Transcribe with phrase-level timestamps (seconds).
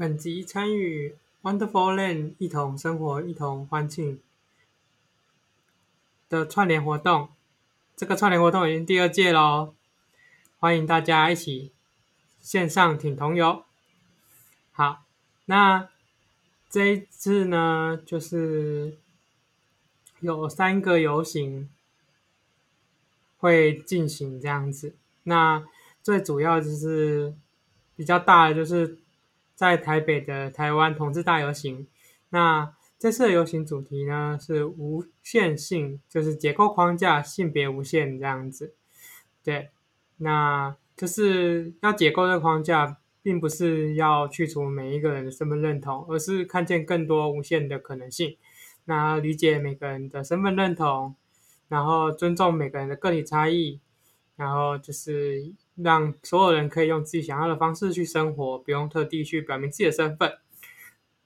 [0.00, 4.18] 本集参与 Wonderful Land 一同生活、一同欢庆
[6.26, 7.28] 的串联活动，
[7.96, 9.74] 这个串联活动已经第二届喽，
[10.58, 11.70] 欢迎大家一起
[12.40, 13.62] 线上挺同游。
[14.72, 15.04] 好，
[15.44, 15.90] 那
[16.70, 18.96] 这一次呢，就是
[20.20, 21.68] 有三个游行
[23.36, 24.94] 会进行这样子。
[25.24, 25.62] 那
[26.02, 27.34] 最主要就是
[27.94, 28.96] 比较大的，就是。
[29.60, 31.86] 在台北的台湾同志大游行，
[32.30, 38.72] 那这次的游行主题呢是无限性，就是结构框架，性别无限这样子。
[39.44, 39.68] 对，
[40.16, 48.38] 那就是要解构这个框架，并不是要去除每一个人的身份认同，而是看见更多无限的可能性。
[48.86, 51.14] 那理解每个人的身份认同，
[51.68, 53.78] 然后尊重每个人的个体差异，
[54.36, 55.52] 然后就是。
[55.82, 60.38] 让所有人可以用自己想要的方式去生活，不用特地去表明自己的身份。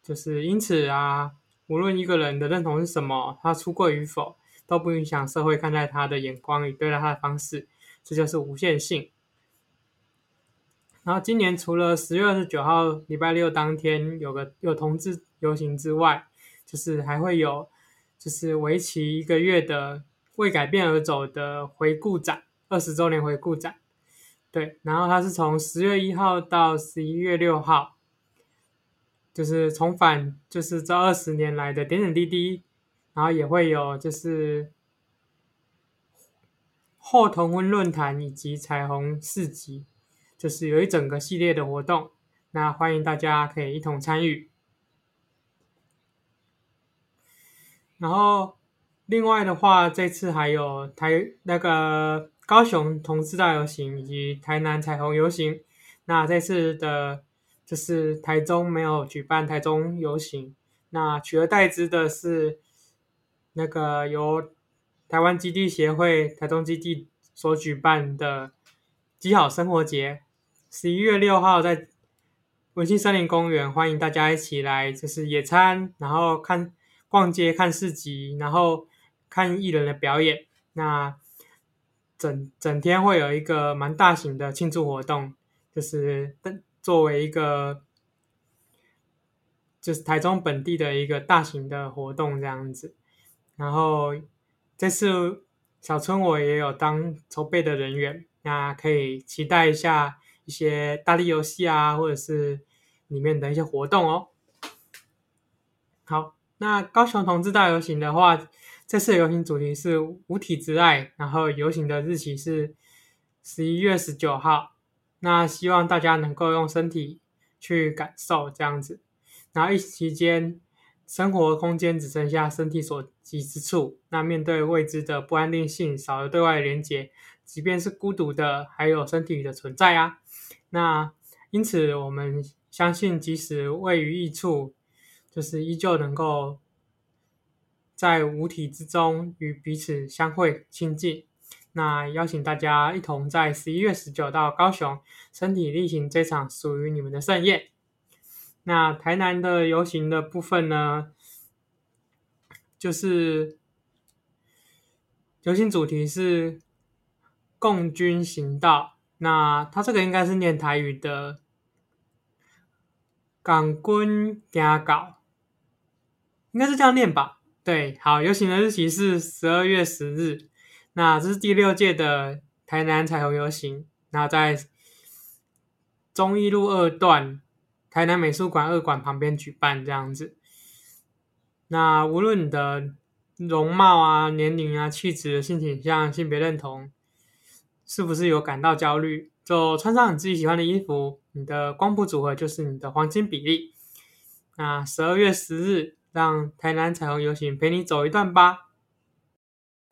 [0.03, 1.33] 就是因此啊，
[1.67, 7.67] 无论一个人的认同是什么，他出柜与否，都不影响社会看待他的眼光与对待他的方式。
[8.03, 9.11] 这就是无限性。
[11.05, 16.27] 然后今年除了十月二十九号礼拜六当天有个有同志游行之外，
[16.67, 17.69] 就是还会有
[18.19, 20.03] 就是为期一个月的
[20.37, 23.77] 为改变而走的回顾展，二十周年回顾展。
[24.55, 27.97] 对，然后它是从十月一号到十一月六号，
[29.33, 32.63] 就是重返，就是这二十年来的点点滴滴，
[33.15, 34.73] 然后也会有就是
[36.99, 39.87] 后同婚论坛以及彩虹市集，
[40.39, 42.13] 就是有一整个系列的活动，
[42.53, 44.49] 那欢迎大家可以一同参与。
[47.99, 48.57] 然后
[49.07, 52.31] 另外的话，这次还有台那个。
[52.47, 55.61] 高雄同志大游行以及台南彩虹游行，
[56.05, 57.25] 那这次的，
[57.65, 60.55] 就是台中没有举办台中游行，
[60.91, 62.59] 那取而代之的是，
[63.55, 64.51] 那个由
[65.09, 68.53] 台湾基地协会台中基地所举办的
[69.19, 70.21] 基好生活节，
[70.71, 71.89] 十一月六号在
[72.75, 76.71] 文心森林公园，欢迎大家一起来，就是野餐，然后看
[77.09, 78.87] 逛街、看市集，然后
[79.31, 80.45] 看艺人的表演，
[80.75, 81.17] 那。
[82.17, 85.35] 整整天会有一个蛮大型的庆祝活动，
[85.75, 86.37] 就是
[86.81, 87.83] 作为一个
[89.81, 92.95] 就是台中本地的一个大型的活动这样子。
[93.57, 94.15] 然后
[94.77, 95.45] 这次
[95.81, 102.61] 小春我也有当筹备的人员，那可以期待一下一些大力游戏啊，或者是
[103.09, 104.29] 里面的一些活动哦。
[106.05, 108.49] 好，那高雄同志大游行的话。
[108.87, 112.75] 这次游行主题是无体之爱，然后游行的日期是
[113.43, 114.77] 十一月十九号。
[115.21, 117.19] 那希望大家能够用身体
[117.59, 119.01] 去感受这样子。
[119.55, 120.61] 然后疫情期间，
[121.07, 123.99] 生活空间只剩下身体所及之处。
[124.11, 127.11] 那面对未知的不安定性，少了对外的连接，
[127.43, 130.19] 即便是孤独的，还有身体的存在啊。
[130.69, 131.11] 那
[131.51, 134.75] 因此，我们相信，即使位于异处，
[135.31, 136.59] 就是依旧能够。
[138.05, 141.25] 在无体之中与彼此相会亲近，
[141.73, 144.99] 那邀请大家一同在十一月十九到高雄，
[145.33, 147.69] 身体力行这场属于你们的盛宴。
[148.65, 151.13] 那台南的游行的部分呢，
[152.79, 153.57] 就是
[155.45, 156.61] 游行主题是
[157.59, 161.39] 共军行道，那它这个应该是念台语的
[163.43, 165.23] “港军行道”，
[166.53, 167.41] 应该是这样念吧。
[167.65, 170.51] 对，好，游行的日期是十二月十日，
[170.93, 174.67] 那这是第六届的台南彩虹游行，那在
[176.13, 177.41] 忠义路二段
[177.89, 180.37] 台南美术馆二馆旁边举办这样子。
[181.69, 182.93] 那无论你的
[183.39, 186.93] 容貌啊、年龄啊、气质、性倾向、性别认同，
[187.87, 193.73] 是不是有感到焦虑，就穿上你自己喜欢的衣服，你的光谱组合就是你的黄金比例。
[194.59, 195.97] 那十二月十日。
[196.15, 198.71] 让台南彩虹游行陪你走一段吧。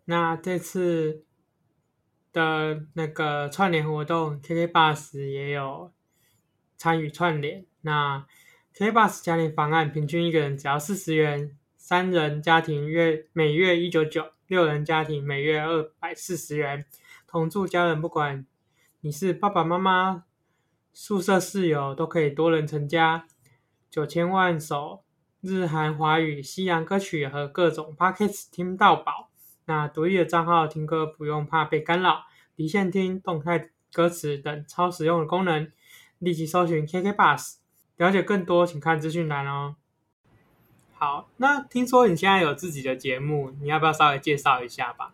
[0.04, 1.24] 那这次
[2.32, 5.92] 的那个串联活动，KK Bus 也有
[6.76, 7.66] 参与串联。
[7.80, 8.24] 那
[8.72, 16.86] KK Bus 家庭方案，平均一个人只要四十元，三人家庭月每月一九九，六人家庭每月二百四十元。
[17.26, 18.46] 同住家人，不管
[19.00, 20.22] 你是爸爸妈妈、
[20.92, 23.26] 宿舍室友，都可以多人成家。
[23.90, 25.02] 九千万首。
[25.42, 29.28] 日韩华语、西洋歌曲和各种 Podcast 听到饱。
[29.64, 35.70] 那独立的账号听歌不用怕被干扰，离线听、动态歌词等超实用的功能。
[36.20, 37.56] 立即搜寻 KK Bus，
[37.96, 39.74] 了解更多，请看资讯栏哦。
[40.94, 45.12] 好，那听说你现在有自己的节目，你要不要稍微介绍一下吧？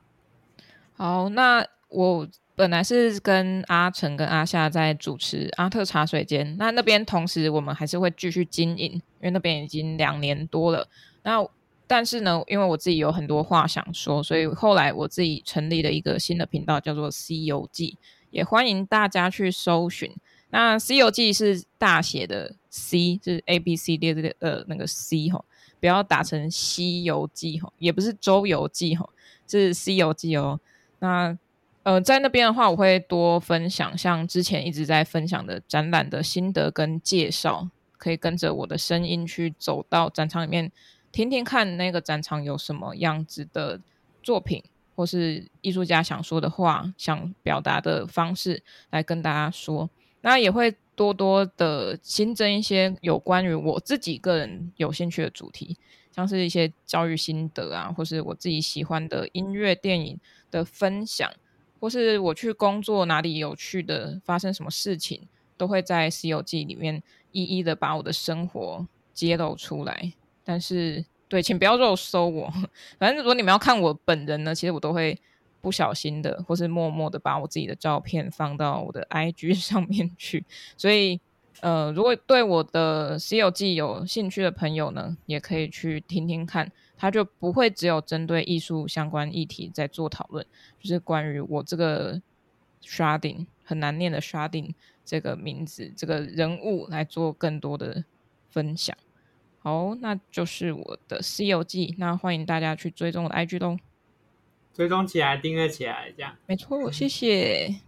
[0.94, 2.28] 好，那我
[2.58, 10.88] 本来是跟阿成跟阿夏在主持阿特茶水间，那那边同时我们还是会继续经营，因为那边已经两年多了。
[11.22, 11.46] 那
[11.86, 17.96] 但是呢，因为我自己有很多话想说，所以后来我自己成立了一个新的频道，叫做《西游记》，
[18.32, 20.12] 也欢迎大家去搜寻。
[20.50, 25.44] 那《西游记》是大写的 C，就是 A B C D 的呃那个 C 吼。
[25.78, 29.10] 不要打成《西游记》吼，也不是《周游记》吼，
[29.46, 30.58] 是《西游记》哦。
[30.98, 31.38] 那
[31.88, 40.70] 呃，在那边的话，我会多分享像之前一直在分享的展览的心得跟介绍，可以跟着我的声音去走到展场里面，
[41.10, 43.80] 听听看那个展场有什么样子的
[44.22, 44.62] 作品，
[44.94, 49.88] 或是艺术家想说的话，想表达的方式来跟大家说。
[50.20, 50.76] 那也会。
[50.98, 55.76] 多多的新增一些有关于我自己个人有兴趣的主题，
[56.10, 60.18] 像是一些教育心得啊，或是我自己喜欢的音乐、电影
[60.50, 61.30] 的分享，
[61.80, 65.22] 或是我去工作哪里有趣的发生什么事情，
[65.56, 67.02] 都会在《西游记》里面
[67.32, 70.12] 一一的把我的生活揭露出来。
[70.44, 72.52] 但是，对，请不要肉搜我，
[72.98, 75.18] 反正如果你们要看我本人呢，其实我都会。
[75.60, 80.46] 不小心的，或是默默的把我自己的照片放到我的 IG 上面去，
[80.76, 81.20] 所以，
[81.60, 90.46] 呃，如果对我的《西游记》有兴趣的朋友呢，也可以去听听看，他就不会只有针对艺术相关议题在做讨论，
[90.78, 92.22] 就是关于我这个
[92.82, 94.72] Chardin 很难念的 Chardin
[95.04, 98.04] 这个名字这个人物来做更多的
[98.50, 98.96] 分享。
[99.58, 103.76] 好，那就是我的《西游记》，那欢迎大家去追踪我的 IG 喽。
[104.72, 107.87] 追踪起来，订阅起来，这样没错，谢谢。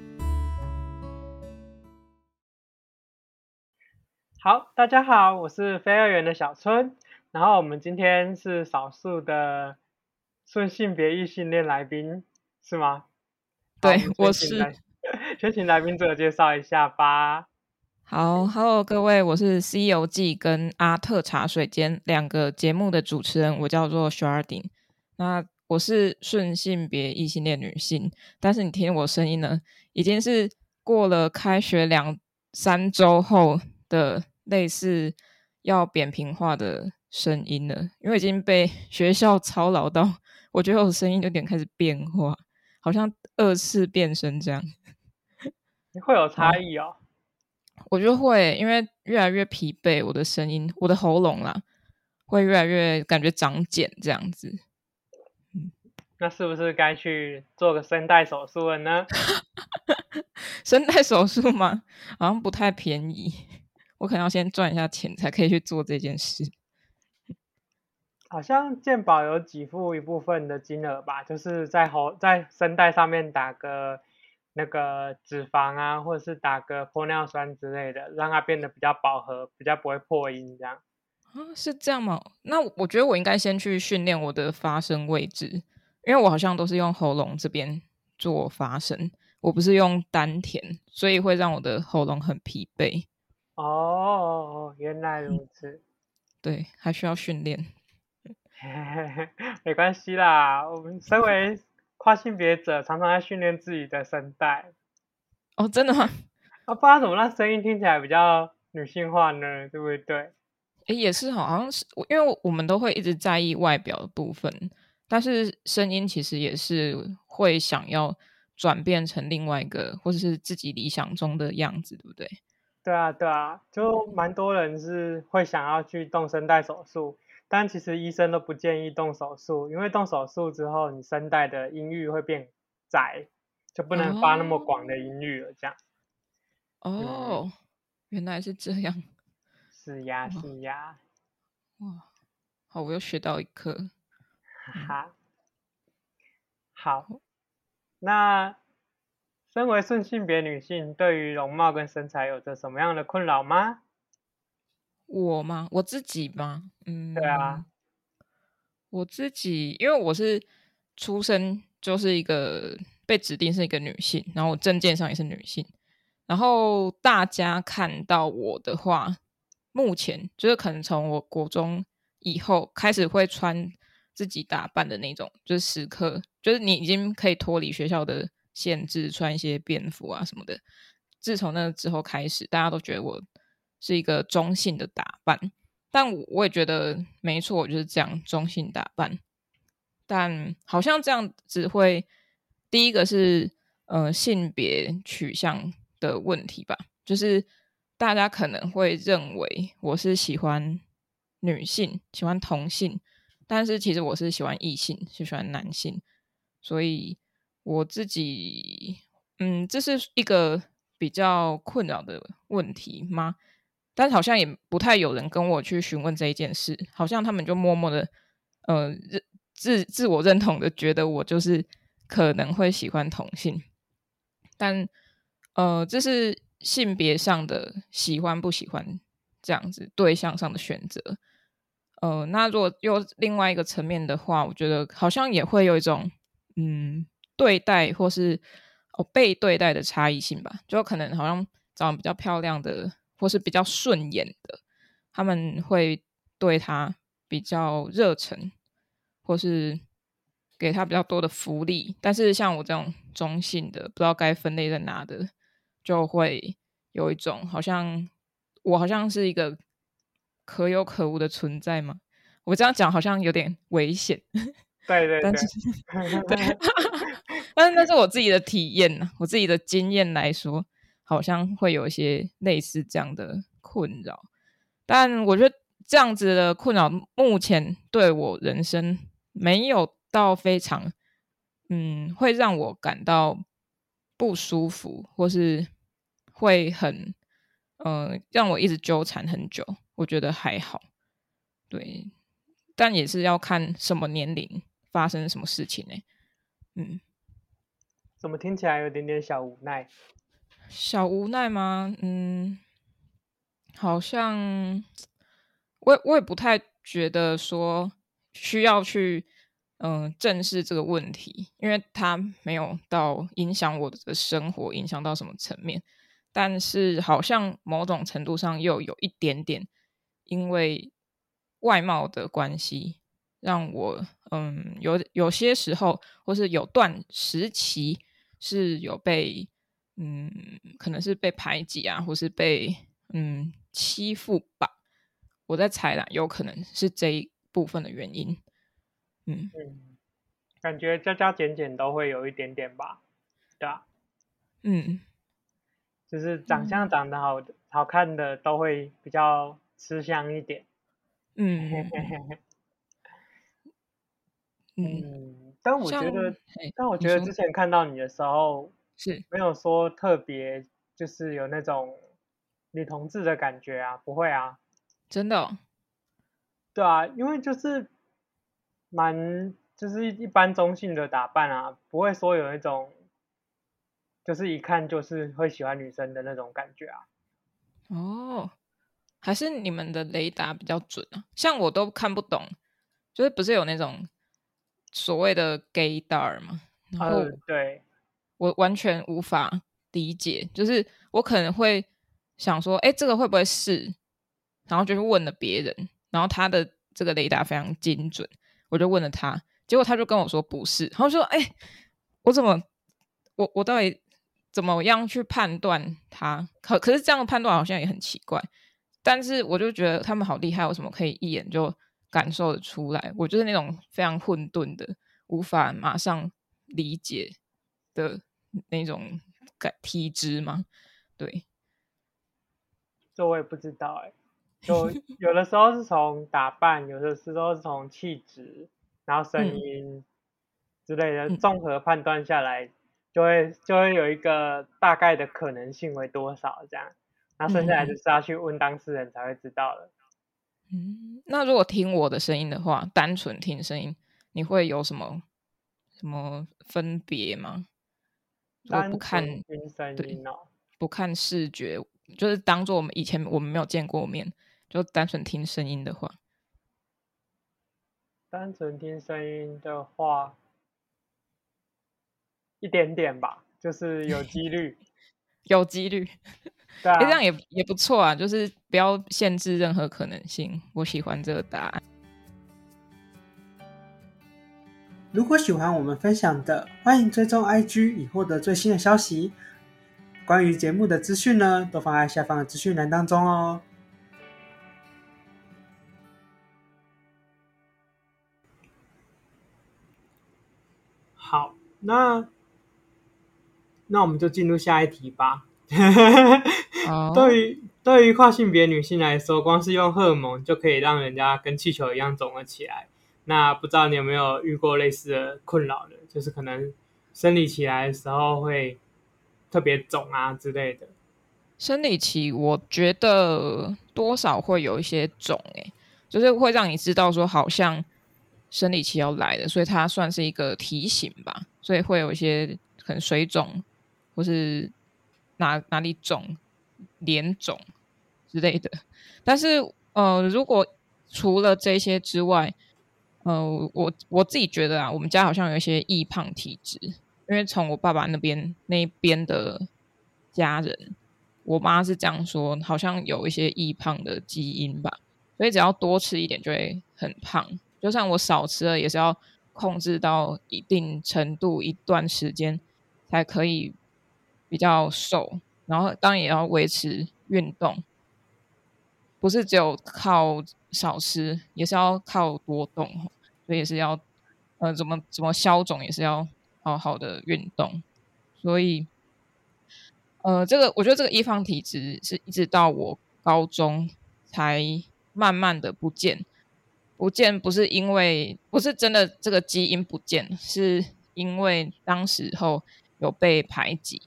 [4.43, 6.95] 好，大家好，我是飞二园的小春，
[7.29, 9.75] 然后我们今天是少数的
[10.47, 12.23] 顺性别异性恋来宾，
[12.63, 13.03] 是吗？
[13.79, 14.57] 对，我，是。
[15.39, 17.49] 先请来宾自我介绍一下吧。
[18.01, 24.63] 好，Hello，各位，我是《西游记》跟阿特茶水间两个节目的主持人，我叫做 Chardin。
[25.17, 29.61] 那我是顺性别异性恋女性，但是你听我声音呢，
[29.93, 30.49] 已经是
[30.83, 32.17] 过了开学两
[32.53, 35.13] 三周后的类似
[35.61, 40.17] 要扁平化的声音了，因为已经被 学校操劳到，
[40.51, 42.37] 我觉得我的声音有点开始变化，
[42.79, 44.63] 好像二次变声这样。
[45.93, 46.95] 你会有差异哦？
[47.89, 51.63] 我觉得会，因为越来越疲惫，我的声音，我的喉咙啦，
[52.25, 54.59] 会越来越感觉长茧这样子。
[56.19, 59.05] 那是不是该去做个声带手术了呢？
[60.63, 61.81] 声带手术吗？
[62.19, 63.33] 好像不太便宜，
[64.01, 66.43] 我可能要先赚一下钱才可以去做这件事。
[68.29, 73.99] 好像健保有给付一部分的金额吧，就是在喉在声带上面打个
[74.53, 80.77] 那个脂肪啊，或者是打个玻尿酸之类的，让它变得比较饱和，比较不会破音这样。
[81.33, 82.19] 啊，是这样吗？
[82.41, 85.61] 那我觉得我应该先去训练我的发声位置。
[86.07, 87.79] 因为我好像都是用喉咙这边
[88.17, 89.11] 做发声，
[89.41, 93.05] 我不是用丹田，所以会让我的喉咙很疲惫。
[93.55, 95.67] 哦，原来如此。
[95.69, 95.81] 嗯、
[96.41, 97.65] 对，还需要训练。
[99.63, 101.59] 没关系啦，我们身为
[101.97, 104.71] 跨性别者，常常在训练自己的声带。
[105.57, 106.09] 哦，真的吗？
[106.65, 109.67] 啊，不知道怎么让声音听起来比较女性化呢？
[109.69, 110.31] 对不对？
[110.87, 114.71] 诶，也是，好像是，因为我们都会一直在意外表的部分。
[115.07, 116.95] 但是声音其实也是
[117.27, 118.17] 会想要
[118.55, 122.27] 转变成另外一个，或者是自己理想中的样子，对不对？
[122.83, 132.51] 对啊，对啊，就蛮多人是会想要去动声带手术，但其实医生都不建议动手术，因为动手术之后，你声带的音域会变
[132.89, 133.27] 窄，
[133.73, 135.53] 就不能发那么广的音域了。
[135.53, 135.75] 这样。
[136.79, 137.51] 哦，嗯、
[138.09, 139.03] 原来是这样。
[139.69, 140.99] 是呀，是呀。
[141.77, 142.07] 哇，
[142.67, 143.91] 好，我又学到一课。
[144.87, 145.13] 哈，
[146.73, 147.07] 好，
[147.99, 148.55] 那
[149.53, 153.79] 身为顺性别女性，对于容貌跟身材有着什么样的困扰吗？
[155.07, 155.67] 我吗？
[155.71, 156.71] 我自己吗？
[156.85, 157.65] 嗯，对啊，
[158.89, 160.41] 我自己，因为我是
[160.95, 165.65] 出生就是一个被指定是一个女性，然后我证件上也是女性，
[166.27, 169.17] 然后大家看到我的话，
[169.73, 171.83] 目前就是可能从我国中
[172.19, 173.69] 以后开始会穿
[174.13, 180.59] 自己打扮的那种，就是时刻，就是你已经可以脱离学校的限制，穿一些便服啊什么的。
[181.19, 183.21] 自从那之后开始，大家都觉得我。
[183.83, 185.51] 是一个中性的打扮，
[185.89, 189.17] 但我我也觉得没错，我就是这样中性打扮。
[190.05, 192.05] 但好像这样子会，
[192.69, 193.49] 第一个是
[193.85, 197.43] 呃性别取向的问题吧，就是
[197.97, 200.79] 大家可能会认为我是喜欢
[201.39, 202.99] 女性，喜欢同性，
[203.47, 205.99] 但是其实我是喜欢异性，是喜欢男性，
[206.61, 207.17] 所以
[207.63, 208.97] 我自己
[209.39, 210.61] 嗯，这是一个
[210.97, 213.35] 比较困扰的问题吗？
[213.93, 218.07] 但好像也不太有人跟我去询问这一件事，好像他们就默默的，
[218.67, 218.95] 呃，
[219.53, 221.65] 自自我认同的觉得我就是
[222.07, 223.61] 可能会喜欢同性，
[224.57, 224.87] 但
[225.53, 228.99] 呃，这是性别上的喜欢不喜欢
[229.41, 231.17] 这样子对象上的选择，
[232.01, 236.09] 呃，那如果用另外一个层面的话，我觉得好像也会有一种
[236.55, 237.05] 嗯
[237.41, 238.39] 对待或是
[238.93, 242.91] 哦被对待的差异性吧，就可能好像长得比较漂亮的。
[243.21, 244.59] 或是比较顺眼的，
[245.13, 246.03] 他们会
[246.39, 246.95] 对他
[247.27, 248.51] 比较热忱，
[249.21, 249.79] 或是
[250.57, 251.95] 给他比较多的福利。
[252.01, 255.29] 但是像我这种中性的，不知道该分类在哪的，
[255.83, 256.57] 就会
[256.93, 258.09] 有一种好像
[258.63, 259.55] 我好像是一个
[260.45, 261.99] 可有可无的存在吗？
[262.45, 264.19] 我这样讲好像有点危险。
[264.87, 265.31] 对 对对，
[267.55, 270.65] 但是那是我自己的体验，我自己的经验来说。
[271.03, 274.23] 好像会有一些类似这样的困扰，
[274.85, 275.53] 但我觉得
[275.85, 278.97] 这样子的困扰目前对我人生
[279.33, 280.93] 没有到非常，
[281.67, 283.43] 嗯，会让我感到
[284.15, 285.67] 不舒服，或是
[286.31, 287.13] 会很，
[287.79, 289.65] 嗯、呃，让我一直纠缠很久。
[289.95, 290.81] 我觉得还好，
[291.67, 292.07] 对，
[292.73, 294.61] 但也是要看什么年龄
[294.93, 295.95] 发生什么事情呢？
[296.75, 297.01] 嗯，
[298.21, 299.87] 怎么听起来有点点小无奈？
[300.69, 301.91] 小无奈吗？
[302.03, 302.59] 嗯，
[303.75, 304.83] 好像
[305.79, 307.91] 我我也不太觉得说
[308.33, 309.25] 需要去
[309.79, 315.81] 嗯、正视这个问题，因为它没有到影响我的生活，影响到什么层面。
[316.31, 319.67] 但是好像某种程度上又有一点点，
[320.25, 320.93] 因为
[321.61, 322.99] 外貌的关系，
[323.39, 327.99] 让我嗯有有些时候或是有段时期
[328.41, 329.47] 是有被。
[329.97, 330.31] 嗯，
[330.79, 332.75] 可能是被排挤啊，或是被
[333.13, 334.79] 嗯欺负吧。
[335.45, 338.41] 我在猜啦，有可能是这一部分的原因。
[339.25, 339.97] 嗯嗯，
[340.61, 343.03] 感觉加加减减都会有一点点吧，
[343.59, 343.85] 对啊？
[344.63, 345.01] 嗯，
[346.07, 350.65] 就是长相长得好、嗯、好看的都会比较吃香一点。
[351.35, 351.69] 嗯
[354.77, 354.79] 嗯，
[355.61, 356.35] 但我觉得，
[356.75, 358.71] 但我觉得之前看到你的时候。
[358.97, 361.97] 是没有说特别，就是有那种
[362.69, 364.59] 女同志的感觉啊，不会啊，
[365.09, 365.57] 真的哦？
[366.71, 367.89] 对啊，因为就是
[368.89, 372.93] 蛮就是一般中性的打扮啊，不会说有那种
[374.23, 377.07] 就是一看就是会喜欢女生的那种感觉啊。
[377.87, 378.51] 哦，
[379.19, 381.25] 还是你们的雷达比较准啊？
[381.35, 382.47] 像我都看不懂，
[383.15, 384.07] 就是不是有那种
[384.91, 386.61] 所谓的 gaydar 嘛？
[386.91, 387.81] 然后、呃、对。
[388.37, 391.85] 我完全无法理解，就是我可能会
[392.39, 393.93] 想说，哎，这个会不会是？
[394.67, 398.27] 然后就去问了别人，然后他的这个雷达非常精准，
[398.69, 400.85] 我就问了他，结果他就跟我说不是。
[400.87, 401.53] 然后说，哎，
[402.23, 402.63] 我怎么，
[403.35, 404.01] 我我到底
[404.51, 406.49] 怎么样去判断他？
[406.61, 408.41] 可可是这样的判断好像也很奇怪。
[409.03, 411.71] 但是我就觉得他们好厉害，为什么可以一眼就
[412.11, 413.11] 感受的出来？
[413.17, 416.31] 我就是那种非常混沌的，无法马上
[416.67, 417.37] 理解
[417.95, 418.21] 的。
[418.67, 419.21] 那种
[419.57, 420.65] 感体质嘛？
[421.15, 421.45] 对，
[423.13, 424.11] 这我也不知道哎。
[424.59, 428.67] 就有的时候是从打扮，有的时候是从气质，
[429.05, 430.03] 然后声音
[430.85, 432.69] 之类的综合判断下来，
[433.13, 436.91] 就会就会有一个大概的可能性为多少这样。
[437.37, 439.89] 然后剩下来就是要去问当事人才会知道了。
[440.73, 443.95] 嗯，那如果听我的声音的话，单纯听声音，
[444.31, 445.21] 你会有什么
[445.89, 447.65] 什么分别吗？
[448.69, 450.47] 我不看听声音哦，对，
[450.77, 451.77] 不看视觉，
[452.17, 454.31] 就是当做我们以前我们没有见过面，
[454.69, 456.15] 就单纯听声音的话，
[458.29, 460.37] 单纯听声音的话，
[462.59, 464.77] 一点点吧，就是有几率，
[465.43, 466.07] 有几率。
[466.83, 470.61] 对啊，这样也也不错啊，就是不要限制任何可能性。
[470.73, 471.83] 我喜欢这个答案。
[475.11, 479.33] 如果喜欢我们分享的，欢迎追踪 IG 以获得最新的消息。
[480.25, 483.61] 关于节目的资讯呢，都放在下方的资讯栏当中哦。
[491.15, 492.27] 好，那
[493.87, 495.45] 那我们就进入下一题吧。
[496.89, 497.13] Oh.
[497.15, 502.87] 对于对于跨性别女性来说，光是用荷尔蒙就可以让人家跟气球一样肿了起来。
[503.25, 506.73] 那不知道你有没有遇过类似的困扰呢，就是可能
[507.13, 508.77] 生理期来的时候会
[509.49, 510.87] 特别肿啊之类的。
[511.57, 515.71] 生理期我觉得多少会有一些肿，诶，
[516.09, 517.85] 就是会让你知道说好像
[518.49, 521.43] 生理期要来了，所以它算是一个提醒吧。
[521.61, 523.63] 所以会有一些很水肿，
[524.15, 524.69] 或是
[525.41, 526.37] 哪哪里肿、
[526.99, 527.59] 脸肿
[528.29, 528.71] 之类的。
[529.25, 529.59] 但是
[529.91, 530.65] 呃，如果
[531.09, 532.53] 除了这些之外，
[533.23, 536.79] 呃，我我自己觉得啊，我们家好像有一些易胖体质，
[537.27, 539.67] 因为从我爸爸那边那边的
[540.31, 540.95] 家人，
[541.43, 544.99] 我妈是这样说，好像有一些易胖的基因吧，
[545.37, 547.45] 所以只要多吃一点就会很胖，
[547.81, 549.17] 就算我少吃了，也是要
[549.53, 552.59] 控制到一定程度一段时间
[553.09, 553.73] 才可以
[554.51, 557.81] 比较瘦，然后当然也要维持运动。
[559.17, 562.85] 不是只有靠少吃，也是要靠多动，
[563.45, 563.97] 所以也是要，
[564.57, 566.27] 呃，怎么怎么消肿，也是要
[566.63, 567.81] 好好的运动。
[568.41, 568.87] 所以，
[570.23, 573.89] 呃，这个我觉得这个易胖体质是一直到我高中
[574.25, 574.61] 才
[575.13, 576.25] 慢慢的不见，
[576.97, 580.83] 不见不是因为不是真的这个基因不见，是
[581.13, 582.63] 因为当时候
[582.97, 584.01] 有被排挤。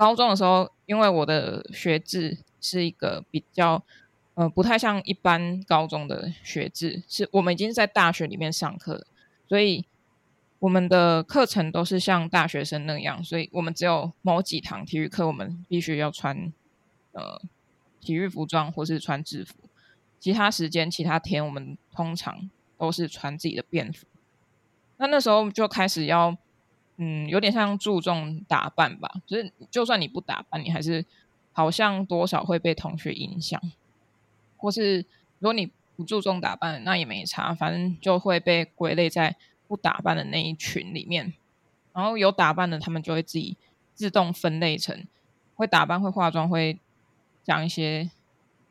[0.00, 3.84] 高中的时候，因为我的学制是一个比较。
[4.34, 9.04] 呃，不太像一般高中的学制，是我们已经在大学里面上课，
[9.46, 9.84] 所以
[10.60, 16.50] 我们的课程都是像大学生那样，所以我们只有某几堂体育课，我们必须要穿
[17.12, 17.42] 呃
[18.00, 19.56] 体育服装或是穿制服，
[20.18, 24.06] 其他时间、其他天，我们通常都是穿自己的便服。
[24.96, 26.38] 那那时候就开始要，
[27.02, 31.06] 嗯，有点像注重打扮吧，就是就算你不打扮，你还是
[31.50, 33.58] 好像多少会被同学影响。
[34.58, 34.98] 或是
[35.38, 39.34] 如果你不注重打扮，那也没差，反正就会被归类在
[39.66, 41.32] 不打扮的那一群里面。
[41.94, 43.56] 然后有打扮的，他们就会自己
[43.94, 45.06] 自动分类成
[45.54, 46.78] 会打扮、会化妆、会
[47.42, 48.10] 讲一些，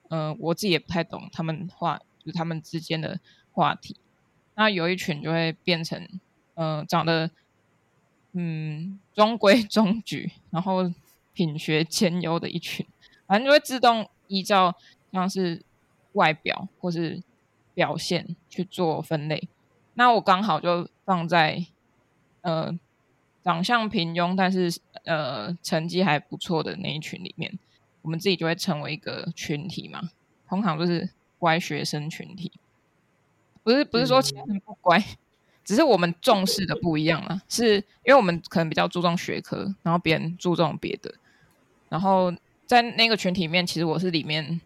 [0.10, 3.20] 呃，我自己也不太懂他们话，就是他们之间的
[3.52, 3.96] 话题。
[4.54, 6.08] 那有一群就会变成，
[6.54, 7.32] 呃，长得
[8.34, 10.92] 嗯中规 中矩，然后
[11.34, 12.86] 品学兼优的一群，
[13.28, 14.76] 反正就会自动依照
[15.12, 15.64] 像是。
[16.14, 17.22] 外表或是
[17.76, 19.48] 表现去做分类，
[19.94, 21.68] 那我刚好就放在
[22.42, 22.78] 呃
[23.44, 27.60] 长相平庸，但是呃成绩还不错的那一群里面，
[28.02, 30.10] 我们自己就会成为一个群体嘛，
[30.48, 32.52] 通常都是乖学生群体，
[33.62, 35.18] 不是不是说其他人不乖，嗯、
[35.70, 41.14] 只是我们重视的不一样了， 是因为我们可能比较注重学科，然后别人注重别的，
[41.90, 42.34] 然后
[42.66, 44.60] 在那个群体里面，其实我是里面。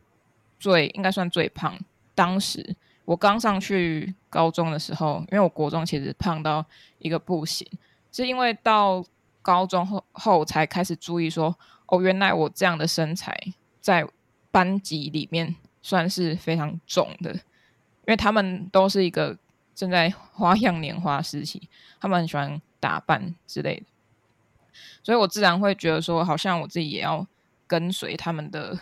[0.60, 1.78] 最应该算最胖。
[2.16, 6.66] 当时我刚上去高中的时候，因为我国中其实胖到
[7.00, 7.68] 一个不行，
[8.14, 9.04] 是因为到
[9.42, 11.54] 高中后后才开始注意说，
[11.88, 13.38] 哦，原来我这样的身材
[13.82, 14.08] 在
[14.52, 17.42] 班级里面算是非常重的，因
[18.08, 19.38] 为他们都是一个
[19.76, 23.86] 正在花样年华时期，他们很喜欢打扮之类的，
[25.02, 27.26] 所以我自然会觉得说，好像我自己也要
[27.68, 28.80] 跟随他们的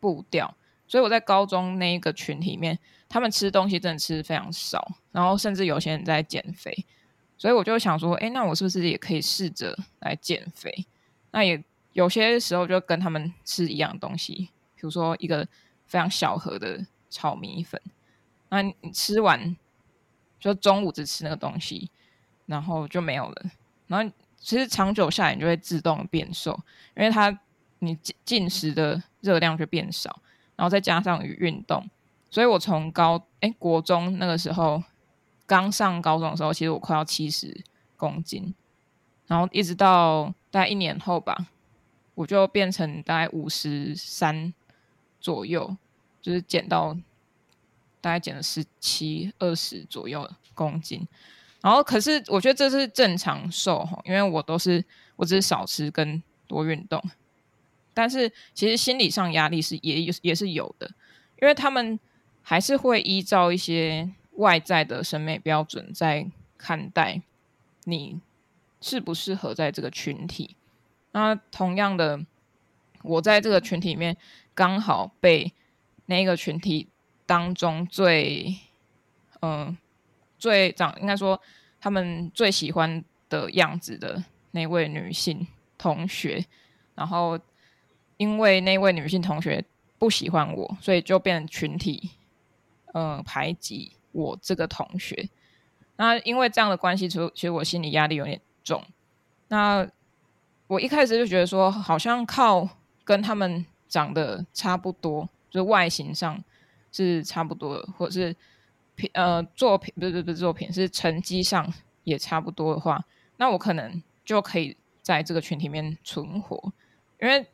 [0.00, 0.54] 步调。
[0.88, 6.84] 所以我在高中那一个群体里面，他们吃东西真的吃非常少，然后甚至有些人在减肥，
[7.38, 10.84] 所以我就想说，哎，那我是不是也可以试着来减肥？
[11.30, 11.64] 那也
[11.94, 15.48] 有些时候就跟他们吃一样东西，比如说一个
[15.86, 17.80] 非常小盒的炒米粉，
[18.50, 19.56] 那你吃完
[20.42, 21.88] 就中午只吃那个东西，
[22.46, 23.42] 然后就没有了。
[23.86, 26.58] 然后其实长久下来，你就会自动变瘦，
[26.96, 27.38] 因为它
[27.78, 30.18] 你进食的热量就变少。
[30.54, 31.88] 然后再加上运动，
[32.30, 34.80] 所以我从高诶国中那个时候
[35.46, 37.64] 刚上高中的时候，其实我快要七十
[37.96, 38.54] 公斤，
[39.26, 41.46] 然后一直到大概一年后吧，
[42.14, 44.52] 我就变成大概五十三
[45.20, 45.76] 左右，
[46.20, 46.96] 就是减到
[48.02, 51.08] 大概减了十七二十左右公斤。
[51.62, 54.84] 然后可是我觉得这是正常瘦哈，因为我都是
[55.16, 57.02] 我只是少吃跟多运动。
[57.94, 60.90] 但是其实心理上压力是也也也是有的，
[61.40, 62.00] 因为他们
[62.42, 66.26] 还是会依照一些外在的审美标准在
[66.58, 67.22] 看待
[67.84, 68.20] 你
[68.80, 70.56] 适不适合在这个群体。
[71.12, 72.24] 那同样的，
[73.02, 74.16] 我在这个群体里面
[74.54, 75.52] 刚好被
[76.06, 76.88] 那个群体
[77.32, 78.54] 当中最
[79.40, 79.76] 嗯、
[80.38, 81.40] 最长应该说
[81.80, 85.46] 他们最喜欢的样子的那位女性
[85.78, 86.44] 同学，
[86.94, 87.38] 然后。
[88.18, 89.64] 因为那位女性同学
[89.98, 92.10] 不喜欢我，所以就变成群体，
[92.92, 95.28] 呃，排挤我这个同学。
[95.96, 98.84] 那因为这样的关系，其实其实我心理压力有点重。
[99.48, 99.84] 那
[100.68, 102.68] 我一开始就觉得说，好像靠
[103.02, 106.44] 跟他们长得差不多，就是外形上
[106.92, 108.36] 是差不多，或者是
[109.14, 111.72] 呃作品不是不是不作品，是成绩上
[112.04, 113.04] 也差不多的话，
[113.38, 116.72] 那我可能就可以在这个群体里面存活，
[117.20, 117.44] 因为。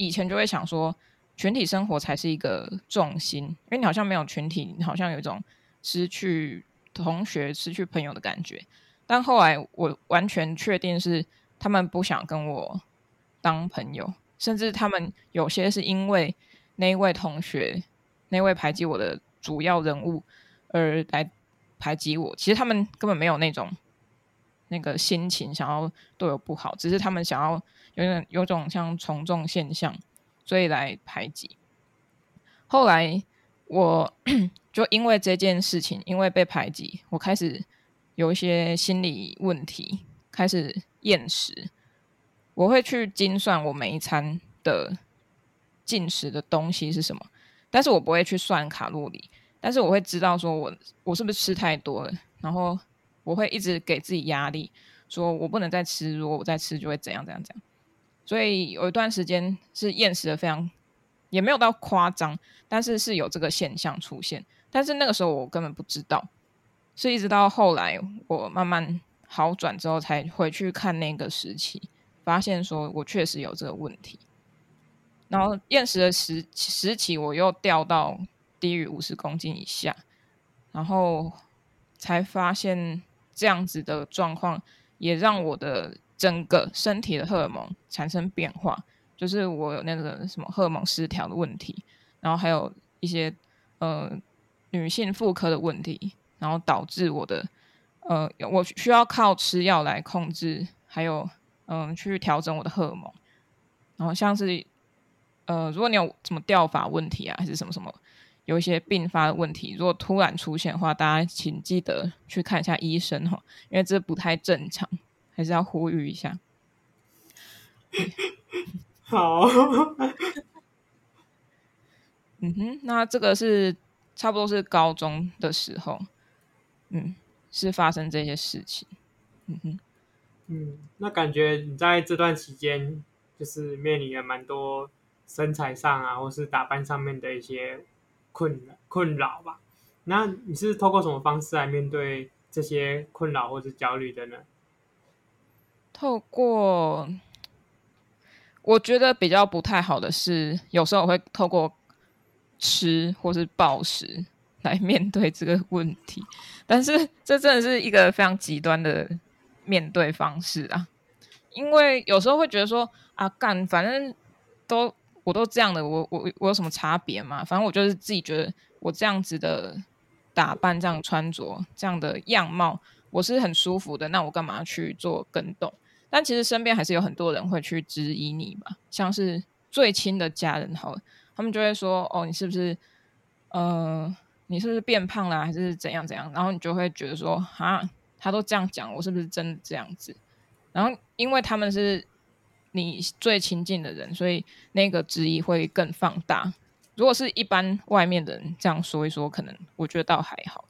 [0.00, 0.94] 以前就会想说，
[1.36, 5.42] 群体生活才是一个重心，因为你好像没有群体，你好像有一种
[5.82, 6.64] 失去
[6.94, 8.64] 同学、失去朋友的感觉。
[9.08, 11.26] 但后来我完全确定是
[11.58, 12.80] 他们不想跟我
[13.40, 16.36] 当朋友，甚至他们有些是因为
[16.76, 17.82] 那一位同学、
[18.28, 20.22] 那位排挤我的主要人物
[20.68, 21.30] 而来
[21.78, 22.34] 排挤我。
[22.36, 23.70] 其实他们根本没有那种
[24.68, 27.62] 那个心情想要对我不好，只是他们想要。
[27.94, 29.92] 有点有种像从众现象，
[30.44, 31.56] 所以来排挤。
[32.68, 33.20] 后来
[33.64, 34.14] 我
[34.72, 37.64] 就因为这件事情，因为被排挤，我开始
[38.14, 41.70] 有一些心理问题，开始厌食。
[42.54, 44.96] 我会去精算我每一餐的
[45.84, 47.26] 进食的东西是什么，
[47.70, 52.78] 但是我不会去算卡路里，但是我会知道说我我是不是吃太多了，然后
[53.24, 54.70] 我会一直给自己压力，
[55.08, 57.62] 说我不能再吃，如果我再吃就会怎样怎样怎样。
[58.24, 60.70] 所以有一段时间是厌食的非常，
[61.30, 64.44] 也没有到夸张，但是是有这个现象出现。
[64.70, 66.28] 但是那个时候我根本不知道，
[66.94, 71.88] 是一直到后来我慢慢好转之后，才回去看那个时期，
[72.22, 74.18] 发现说我确实有这个问题。
[75.28, 78.18] 然后厌食的时时期，我又掉到
[78.58, 79.94] 低于五十公斤以下，
[80.72, 81.32] 然后
[81.96, 83.02] 才发现
[83.34, 84.62] 这样子的状况
[84.98, 85.96] 也让我的。
[86.18, 88.76] 整个身体的荷尔蒙产生变化，
[89.16, 91.84] 就是我有那个什么荷尔蒙失调的问题，
[92.18, 93.32] 然后还有一些
[93.78, 94.10] 呃
[94.70, 97.48] 女性妇科的问题，然后导致我的
[98.00, 101.30] 呃我需要靠吃药来控制，还有
[101.66, 103.08] 嗯、去调整我的荷尔蒙，
[103.96, 104.66] 然后像是
[105.48, 107.92] 呃如果你有什么掉发问题啊，还是什么什么
[108.44, 114.88] 有一些并发的问题，如果突然出现的话，大家请记得去看一下医生哈，因为这不太正常。
[115.38, 116.36] 还是要呼吁一下。
[119.02, 119.42] 好，
[122.42, 123.76] 嗯哼，那这个是
[124.16, 126.00] 差不多是高中的时候，
[126.88, 127.14] 嗯，
[127.52, 128.88] 是发生这些事情，
[129.46, 129.78] 嗯哼，
[130.48, 133.04] 嗯，那感觉你在这段期间
[133.38, 134.90] 就是面临了蛮多
[135.28, 137.84] 身材上啊，或是打扮上面的一些
[138.32, 139.60] 困困扰吧？
[140.04, 144.38] 那你是透过什么方式来面对这些困扰或是焦虑的呢？
[145.92, 147.08] 透过，
[148.62, 151.72] 我觉得比较不太好的是，有时候我会透过
[152.58, 154.24] 吃或是暴食
[154.62, 156.24] 来 面对这个问题，
[156.66, 159.08] 但是这真的是一个非常极端的
[159.64, 160.88] 面对方式啊！
[161.50, 164.14] 因为有时候会觉得说啊，干，反正
[164.66, 164.94] 都
[165.28, 167.44] 我都这样的，我我我有什么差别嘛？
[167.44, 169.76] 反正我就是自己觉得我这样子的
[170.32, 175.70] 打扮、这样穿着、这样的样貌，我是很舒服的，那我干嘛去做更动？
[176.08, 181.02] 但其实身边还是有很多人会去质疑你嘛，像是最亲的家人，好了，
[181.36, 182.74] 他们就会说：“哦，你是不是，
[183.50, 187.86] 呃，你是不是变胖了，还是怎样怎样？”然后你就会觉得说：“啊，
[188.18, 190.16] 他都这样讲，我是不是真的这样子？”
[190.72, 192.02] 然后因为他们是
[192.78, 196.52] 你最亲近的人，所以那个质疑会更放大。
[196.94, 200.64] 如果是一般外面的人这样说一说，可能我觉得倒还好。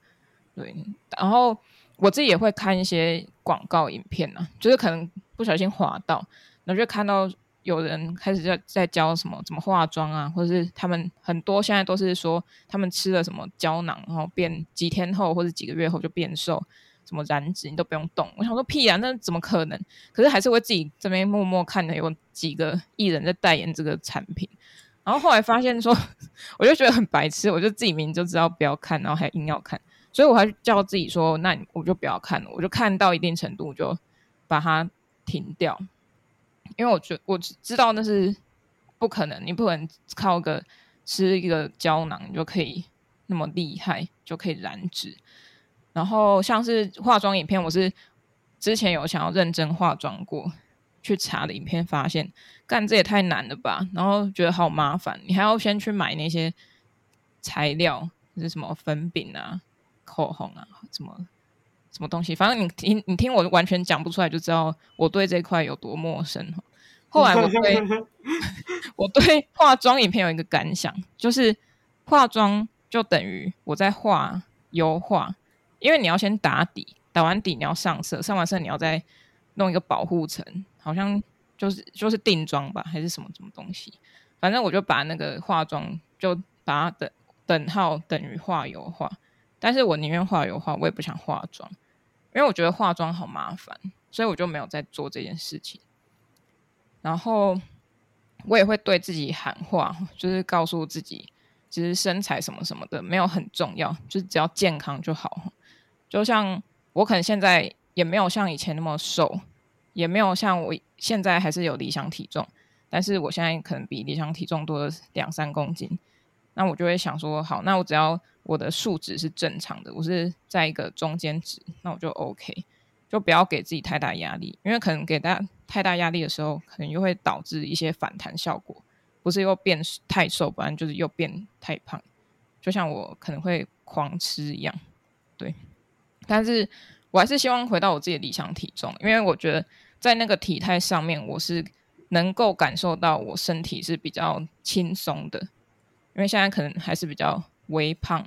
[0.54, 0.74] 对，
[1.16, 1.56] 然后
[1.96, 5.10] 我自己也会看一些广告影片啊，就是可能。
[5.38, 6.16] 不小心滑到，
[6.64, 7.30] 然后就看到
[7.62, 16.60] 有人开始在在教什么怎么化妆啊，或者是他们很多现在都是说他们吃了什么胶囊，然后变几天后或者几个月后就变瘦，
[17.08, 18.30] 什么燃脂你都不用动。
[18.36, 19.80] 我想说屁啊，那怎么可能？
[20.12, 24.46] 可是还是会自己这边默默看的有几个艺人在代言这个产品，
[25.04, 25.96] 然后后来发现说，
[26.58, 29.80] 我就觉得很白痴，我就自己明明就知道不要看，然后还硬要看，
[30.12, 33.96] 所以我还叫自己说，那我就不要看了，我就看到一定程度就
[34.46, 34.88] 把它
[35.24, 35.80] 停掉，
[36.76, 38.36] 因为我觉我知道那是
[38.98, 40.62] 不可能，你不可能靠个
[41.06, 42.84] 吃一个胶囊你就可以
[43.26, 45.16] 那么厉害，就可以燃脂。
[45.98, 47.92] 然后像是化妆影片，我是
[48.60, 50.52] 之前有想要认真化妆过。
[51.00, 52.30] 去查的影片，发现
[52.66, 56.52] 干这也太难了吧，然后觉得好麻烦，你还要先去买那些
[57.40, 59.62] 材料，就是什么粉饼啊、
[60.04, 61.16] 口红啊，什么
[61.92, 66.52] 什么东西，反正你听你听我完全讲不出来，就知道我对这块有多陌生。
[67.08, 67.80] 后来我对
[68.96, 71.56] 我对化妆影片有一个感想，就是
[72.04, 75.34] 化妆就等于我在画油画，
[75.78, 79.02] 因为你要先打底，打完底你要上色，上完色你要再
[79.54, 80.44] 弄一个保护层。
[80.80, 81.22] 好像
[81.56, 83.92] 就是就是定妆吧，还是什么什么东西？
[84.40, 87.10] 反正我就把那个化妆就把它等
[87.44, 89.10] 等号等于画油画，
[89.58, 91.68] 但是我宁愿画油画，我也不想化妆，
[92.34, 93.78] 因为我觉得化妆好麻烦，
[94.10, 95.80] 所以我就没有在做这件事情。
[97.02, 97.60] 然后
[98.44, 101.30] 我也会对自己喊话，就是告诉自己，
[101.68, 105.52] 其实身材什么什么的没有很重要，就是只要健康就好。
[106.08, 109.40] 就像我可能现在也没有像以前那么瘦。
[109.94, 112.46] 也没有像我现在还是有理想体重，
[112.88, 115.98] 但是我现在可能比理想体重多了两三公斤，
[116.54, 122.64] 那我就会想说，好，那我只要我的数值是正常的，我是在一个中间值，那我就 OK，
[123.08, 128.80] 就不要给自己太大压力，因为可能给大太大压力的时候，可能又会导致一些反弹效果，
[129.24, 132.00] 不是又变太瘦，不然就是又变太胖，
[132.60, 134.72] 就像我可能会狂吃一样，
[135.36, 135.52] 对，
[136.28, 136.68] 但是
[137.10, 139.64] 我还是希望回到我自己的理想体重，因为我觉得。
[140.00, 141.64] 在那个体态上面，我是
[142.10, 145.40] 能够感受到我身体是比较轻松的，
[146.14, 148.24] 因为现在可能还是比较微胖，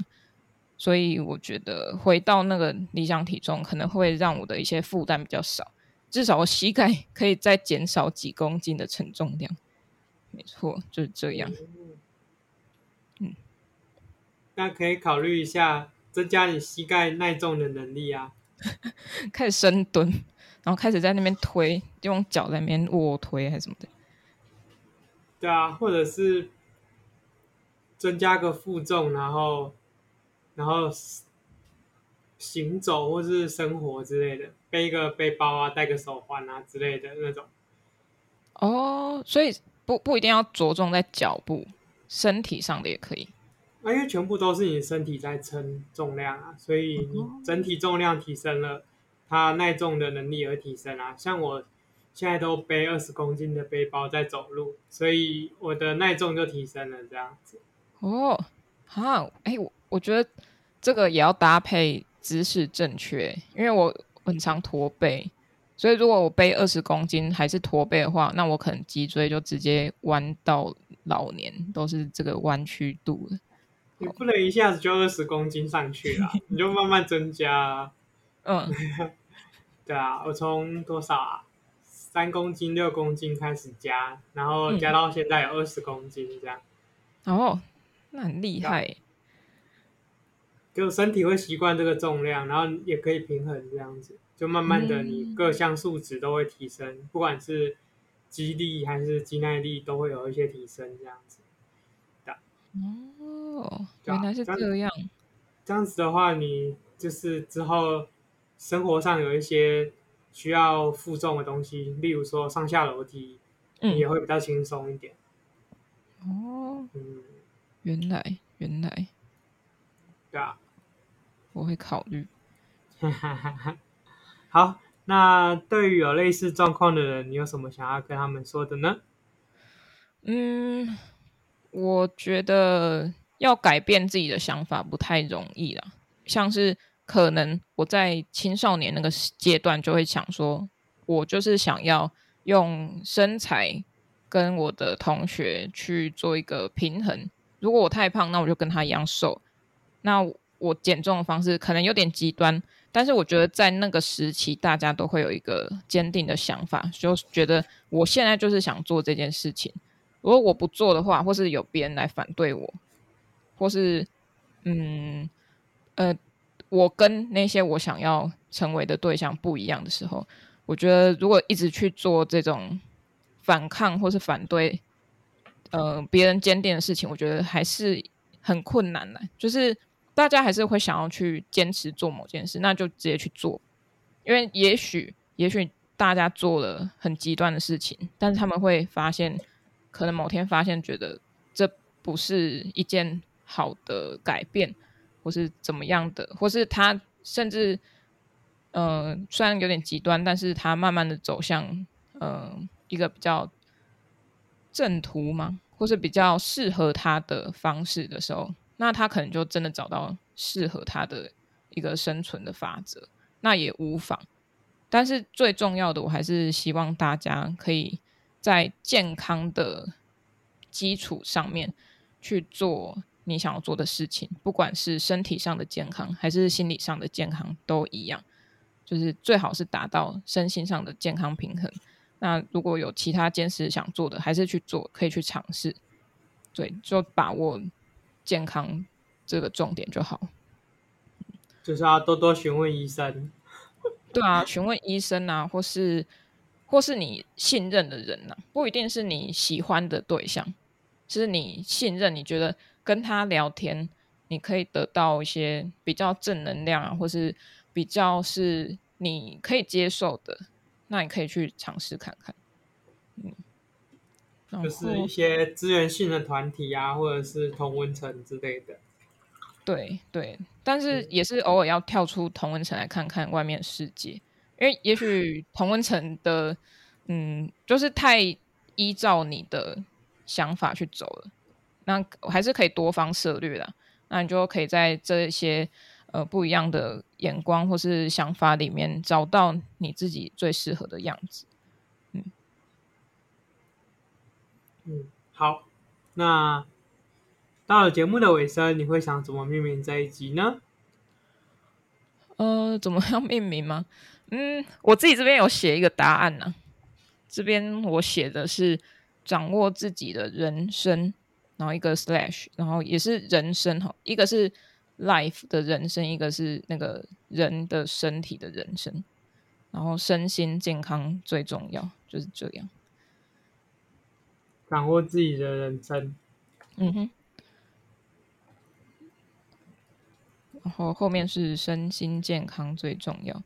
[0.77, 5.71] 所以我觉得回到那个理想体重可能会让我的一些负担比较少，
[6.09, 9.55] 至少我膝盖可以再减少几公斤的承重量。
[10.31, 11.49] 没错，就是这样。
[13.19, 13.33] 嗯，
[14.55, 18.33] 那可以考虑一下增加你膝盖耐重的能力啊，
[19.33, 20.11] 开始深蹲。
[20.63, 23.87] 然后开始在那边推，用脚在那边卧推还是什么的。
[25.39, 26.49] 对啊，或者是
[27.97, 29.73] 增加个负重，然后
[30.53, 30.87] 然后
[32.37, 37.45] 行走或是生活之类的，背一个背包啊，戴个手环啊之类的那种。
[38.53, 39.51] 哦，所以
[39.87, 41.65] 不不一定要着重在脚步，
[42.07, 43.29] 身体上的也可以。
[43.83, 48.83] 啊，因为全部都是你身体在称重量啊，所以你整体重量提升了。
[49.33, 51.63] 它耐重的能力也会提升啊，像我
[52.13, 57.57] 现在都背二十公斤的背包在走路，所以我的耐重就提升了这样子。
[57.99, 58.37] 哦，
[58.83, 60.29] 好，哎，我我觉得
[60.81, 65.31] 这个也要搭配姿势正确，因为我很常驼背，
[65.77, 73.37] 所以如果我背二十公斤还是驼背的话，那我可能脊椎就直接弯到老年都是这个弯曲度了。
[74.01, 77.91] 你不能一下子就二十公斤上去了， 你就慢慢增加啊。
[78.43, 78.69] 嗯。
[79.83, 81.43] 对啊，我从多少啊？
[81.83, 86.59] 三公斤、六公斤开始加，然后加到现在有二十公斤这样。
[87.25, 87.61] 嗯、哦，
[88.11, 88.95] 那很厉害。
[90.73, 97.75] 就身体会习惯这个重量，然后也可以平衡这样子，就慢慢的你各项数值都会提升，嗯、不管是
[98.29, 101.40] 肌力还是肌耐力都会有一些提升这样子。
[102.73, 104.91] 哦，原来是这样。
[105.65, 108.07] 这样子的话，你就是之后。
[108.61, 109.91] 生活上有一些
[110.31, 113.39] 需要负重的东西，例如说上下楼梯，
[113.79, 115.15] 嗯，也会比较轻松一点。
[116.19, 117.23] 哦，嗯，
[117.81, 119.07] 原来原来，
[120.29, 120.59] 对啊，
[121.53, 122.27] 我会考虑。
[124.49, 128.97] 好，那对于有类似状况的人，你有什么想要跟他们说的呢？
[130.21, 130.95] 嗯，
[131.71, 135.83] 我觉得要改变自己的想法不太容易啦，
[136.25, 136.77] 像是。
[137.03, 140.69] 可能我在青少年那个阶段就会想说，
[141.05, 142.09] 我就是想要
[142.43, 143.83] 用身材
[144.29, 147.29] 跟我的同学去做一个平衡。
[147.59, 149.41] 如果我太胖，那我就跟他一样瘦。
[150.03, 150.25] 那
[150.57, 159.73] 我减重的方式可能有点极端，但是我觉得在那个时期，大家都会有一个坚定的想法，就觉得我现在就是想做这件事情。
[160.21, 162.73] 如果我不做的话，或是有别人来反对我，
[163.57, 164.07] 或是
[164.63, 165.29] 嗯
[165.95, 166.15] 呃。
[166.69, 170.25] 我跟那些我想要成为的对象不一样的时候，
[170.65, 172.79] 我觉得如果一直去做这种
[173.41, 174.79] 反抗或是反对，
[175.71, 178.01] 呃别人坚定的事情，我觉得还是
[178.39, 179.19] 很困难的。
[179.37, 179.75] 就是
[180.13, 183.59] 大家还是会想要去坚持做某件事，那就直接去做，
[184.23, 189.37] 因为也许也许大家做了很极端的事情，但是他们会发现，
[189.91, 191.19] 可能某天发现觉得
[191.53, 194.73] 这不是一件好的改变，
[195.21, 197.79] 或是怎么样的，或是他甚至。
[198.73, 201.85] 呃，虽然有点极端，但是他慢慢的走向
[202.21, 203.51] 呃一个比较
[204.71, 211.33] 正途嘛，或是比较适合他的方式的时候，那他可能就真的找到适合他的
[211.71, 213.09] 一个生存的法则，
[213.41, 214.17] 那也无妨。
[214.89, 217.99] 但是最重要的，我还是希望大家可以
[218.41, 219.93] 在健康的
[220.69, 221.73] 基础上面
[222.19, 228.21] 去做你想要做的事情，不管是身体上的健康还是心理上的健康都一样。
[228.83, 231.71] 就是最好是达到身心上的健康平衡。
[232.19, 235.73] 那如果有其他坚持想做的，还是去做，可以去尝试。
[236.53, 237.61] 对，就把握
[238.25, 238.85] 健康
[239.25, 240.19] 这个重点就好。
[241.63, 243.31] 就是要多多询问医生。
[244.11, 246.05] 对啊，询问医生啊，或是
[246.71, 250.51] 或是你信任的人呐、啊，不一定是你喜欢的对象，
[251.07, 253.87] 就是你信任，你觉得跟他聊天，
[254.29, 257.35] 你可以得到一些比较正能量啊，或是。
[257.73, 260.37] 比较是你可以接受的，
[260.87, 262.35] 那你可以去尝试看看。
[263.23, 263.33] 嗯，
[264.61, 268.77] 就是一些资源性的团体啊，或者是同温层之类的。
[269.63, 274.19] 对对，但是也是偶尔要跳出同温层来看看外面世界，
[274.61, 276.55] 因为也许同温层的，
[277.07, 278.19] 嗯，就是太
[278.75, 279.77] 依照你的
[280.25, 281.31] 想法去走了，
[281.85, 283.73] 那还是可以多方涉猎的。
[284.07, 285.67] 那你就可以在这些。
[286.13, 291.45] 呃，不一样的眼光或是想法里面，找到你自己最适合的样子。
[292.11, 292.25] 嗯
[294.83, 295.63] 嗯，好，
[296.15, 296.65] 那
[297.65, 300.59] 到了节目的尾声，你会想怎么命名这一集呢？
[302.35, 303.85] 呃，怎么样命名吗？
[304.31, 306.55] 嗯，我自己这边有写一个答案呢、啊。
[307.29, 308.77] 这边我写的是
[309.23, 311.13] 掌握自己的人生，
[311.55, 314.51] 然后一个 slash，然后也是人生哈，一个是。
[314.97, 319.03] life 的人生，一个是那个人的身体的人生，
[319.71, 322.69] 然后身心健康最重要，就是这样。
[324.69, 326.15] 掌握自己的人生，
[326.75, 327.09] 嗯哼。
[330.61, 333.41] 然后后面是身心健康最重要，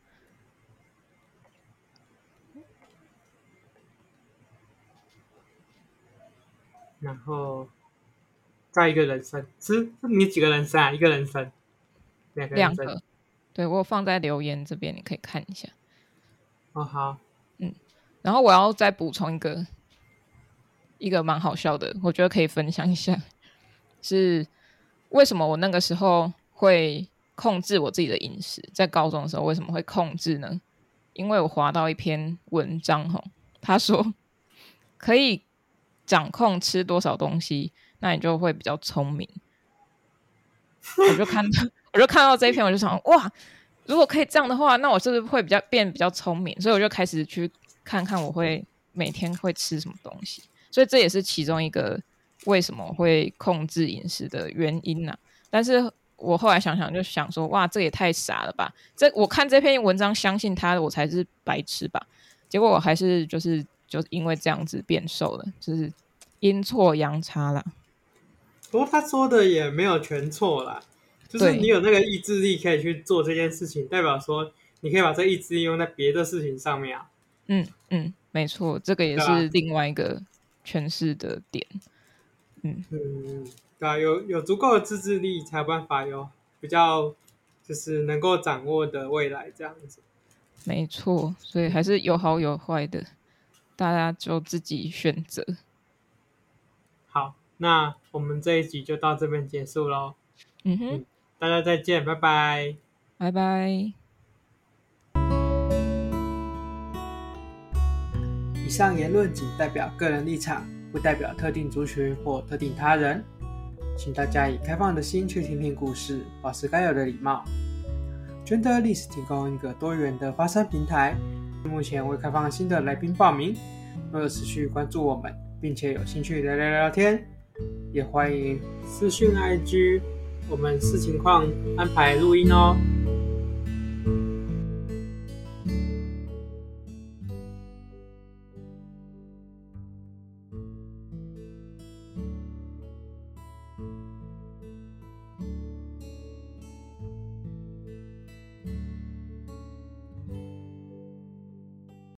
[7.06, 7.68] 然后。
[8.76, 10.92] 再一个人生，是你几个人生啊？
[10.92, 11.50] 一个人生，
[12.34, 12.56] 两个。
[12.56, 13.02] 两个，
[13.54, 15.66] 对，我放在留言这边，你可以看一下。
[16.74, 17.16] 哦，好，
[17.56, 17.74] 嗯，
[18.20, 19.66] 然后我要再补充一个，
[20.98, 23.18] 一个蛮好笑的，我觉得可以分享一下，
[24.02, 24.46] 是
[25.08, 28.62] 为什么我那个时候会控制我自己的饮食？
[28.74, 30.60] 在高中的时候为什么会控制呢？
[31.14, 33.24] 因为我划到一篇文章，吼，
[33.62, 34.12] 他说
[34.98, 35.45] 可以
[36.06, 37.72] 掌控吃多少东西。
[37.98, 39.28] 那你就会比较聪明。
[41.10, 43.30] 我就看到， 我就看到这一篇，我就想，哇，
[43.86, 46.54] 如果可以这样的话，那我是不是会比较变比较聪明？
[46.60, 47.50] 所以我就开始去
[47.82, 50.42] 看看我会每天会吃什么东西。
[50.70, 51.98] 所以这也是其中一个
[52.44, 55.16] 为什么会控制饮食的原因呐、
[55.48, 58.72] 但是我后来想想，就想说，哇，这也太傻了吧！
[58.94, 62.06] 这我看这篇文章，相信他，我才是白痴吧？
[62.48, 63.64] 结果我还是就是
[64.00, 65.90] 就因为这样子变瘦了，就是
[66.40, 67.64] 阴错阳差了。
[68.70, 70.82] 不过他说的也没有全错啦，
[71.28, 77.08] 就是你有那个意志力可以去做这件事情，代表说你可以把这意志力用在别的事情上面啊。
[77.46, 80.20] 嗯嗯，没错，这个也是另外一个
[80.64, 81.66] 诠释的点。
[82.62, 83.46] 嗯嗯，
[83.78, 86.28] 对啊，有有足够的自制力，才有办法有
[86.60, 87.14] 比较
[87.66, 90.00] 就是能够掌握的未来这样子。
[90.64, 93.06] 没错，所以还是有好有坏的，
[93.76, 95.46] 大家就自己选择。
[97.06, 97.36] 好。
[97.58, 100.14] 那我们这一集就到这边结束喽。
[100.64, 101.04] 嗯哼，
[101.38, 102.76] 大家再见，拜拜，
[103.16, 103.70] 拜拜。
[108.54, 113.24] 以上言论仅代表个人立场，不代表特定族群或特定他人，
[113.96, 117.42] 请大家以开放的心去听听故事，保持该有的礼貌。
[118.44, 121.16] Genderless 提供一个多元的发声平台，
[121.66, 123.54] 目前未开放新的来宾报名，
[124.12, 127.22] 若有持续关注我们，并且有兴趣聊聊聊天。
[127.92, 130.00] 也欢迎私讯 IG，
[130.48, 131.46] 我们视情况
[131.76, 132.76] 安排录音哦。